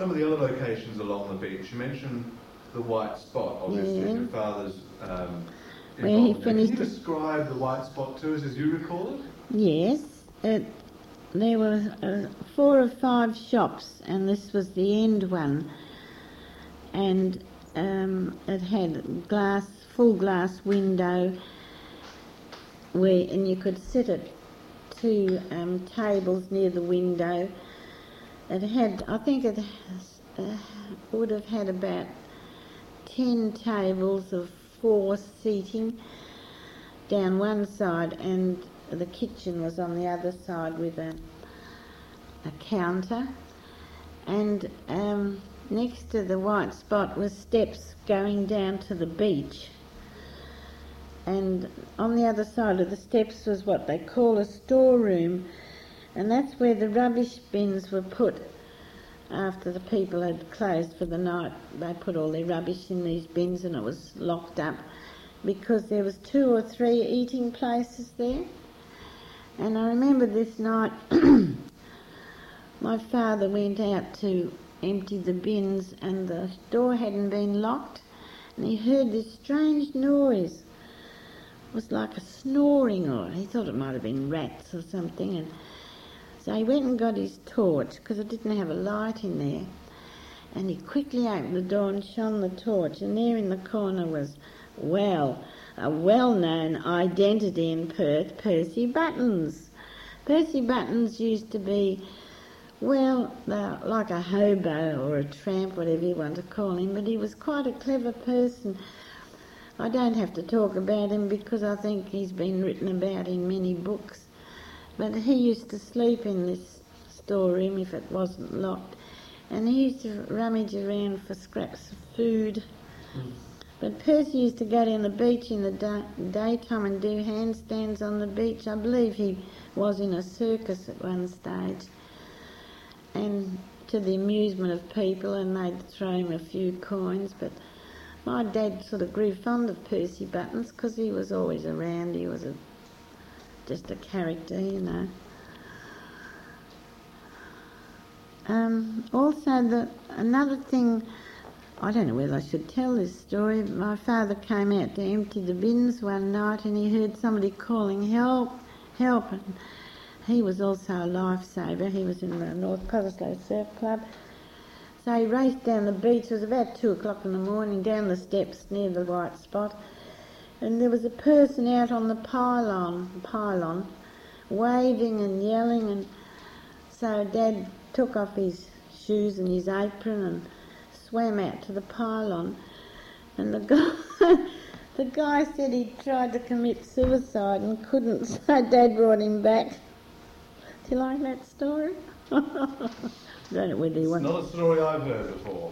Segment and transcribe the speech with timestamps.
[0.00, 1.70] some of the other locations along the beach.
[1.70, 2.24] You mentioned
[2.72, 4.14] the white spot, obviously, Yeah.
[4.14, 4.80] your father's.
[5.02, 5.44] Um,
[5.98, 9.20] he finished Can you describe the white spot to us as you recall it?
[9.50, 10.00] Yes,
[10.42, 10.64] it,
[11.34, 15.70] there were uh, four or five shops, and this was the end one.
[16.94, 17.44] And
[17.76, 21.36] um, it had glass, full glass window,
[22.94, 24.22] where and you could sit at
[24.98, 27.50] two um, tables near the window.
[28.50, 29.60] It had, I think it
[30.36, 30.56] uh,
[31.12, 32.06] would have had about
[33.06, 34.50] ten tables of
[34.82, 35.96] four seating
[37.08, 41.14] down one side, and the kitchen was on the other side with a,
[42.44, 43.28] a counter.
[44.26, 49.68] And um, next to the white spot was steps going down to the beach.
[51.24, 51.68] And
[52.00, 55.46] on the other side of the steps was what they call a storeroom,
[56.14, 58.42] and that's where the rubbish bins were put
[59.30, 61.52] after the people had closed for the night.
[61.78, 64.74] They put all their rubbish in these bins, and it was locked up
[65.44, 68.44] because there was two or three eating places there.
[69.58, 70.92] And I remember this night,
[72.80, 74.52] my father went out to
[74.82, 78.00] empty the bins, and the door hadn't been locked,
[78.56, 80.62] and he heard this strange noise.
[81.68, 85.36] It was like a snoring, or he thought it might have been rats or something,
[85.36, 85.52] and
[86.42, 89.66] so he went and got his torch because it didn't have a light in there.
[90.54, 94.06] And he quickly opened the door and shone the torch, and there in the corner
[94.06, 94.36] was,
[94.76, 95.44] well,
[95.76, 99.70] a well known identity in Perth, Percy Buttons.
[100.24, 102.02] Percy Buttons used to be,
[102.80, 107.16] well, like a hobo or a tramp, whatever you want to call him, but he
[107.16, 108.78] was quite a clever person.
[109.78, 113.46] I don't have to talk about him because I think he's been written about in
[113.46, 114.26] many books.
[115.00, 118.96] But he used to sleep in this storeroom if it wasn't locked,
[119.48, 122.62] and he used to rummage around for scraps of food.
[123.80, 128.02] But Percy used to go down the beach in the da- daytime and do handstands
[128.02, 128.68] on the beach.
[128.68, 129.38] I believe he
[129.74, 131.86] was in a circus at one stage,
[133.14, 137.34] and to the amusement of people, and they'd throw him a few coins.
[137.40, 137.52] But
[138.26, 142.16] my dad sort of grew fond of Percy Buttons because he was always around.
[142.16, 142.52] He was a
[143.70, 145.06] just a character, you know.
[148.48, 151.06] Um, also, the another thing,
[151.80, 153.62] I don't know whether I should tell this story.
[153.62, 158.10] My father came out to empty the bins one night, and he heard somebody calling
[158.10, 158.50] help,
[158.98, 159.54] help, and
[160.26, 161.92] he was also a lifesaver.
[161.92, 164.00] He was in the North Cottesloe Surf Club.
[165.04, 166.24] So he raced down the beach.
[166.24, 169.80] It was about two o'clock in the morning, down the steps near the white spot
[170.60, 173.86] and there was a person out on the pylon, pylon,
[174.48, 176.06] waving and yelling, and
[176.90, 178.68] so Dad took off his
[179.06, 180.42] shoes and his apron and
[180.92, 182.56] swam out to the pylon,
[183.38, 183.60] and the
[184.20, 184.36] guy,
[184.96, 189.68] the guy said he tried to commit suicide and couldn't, so Dad brought him back.
[190.84, 191.94] Do you like that story?
[192.32, 192.38] I
[193.52, 194.22] don't know whether you It's want.
[194.22, 195.68] not a story I've heard before.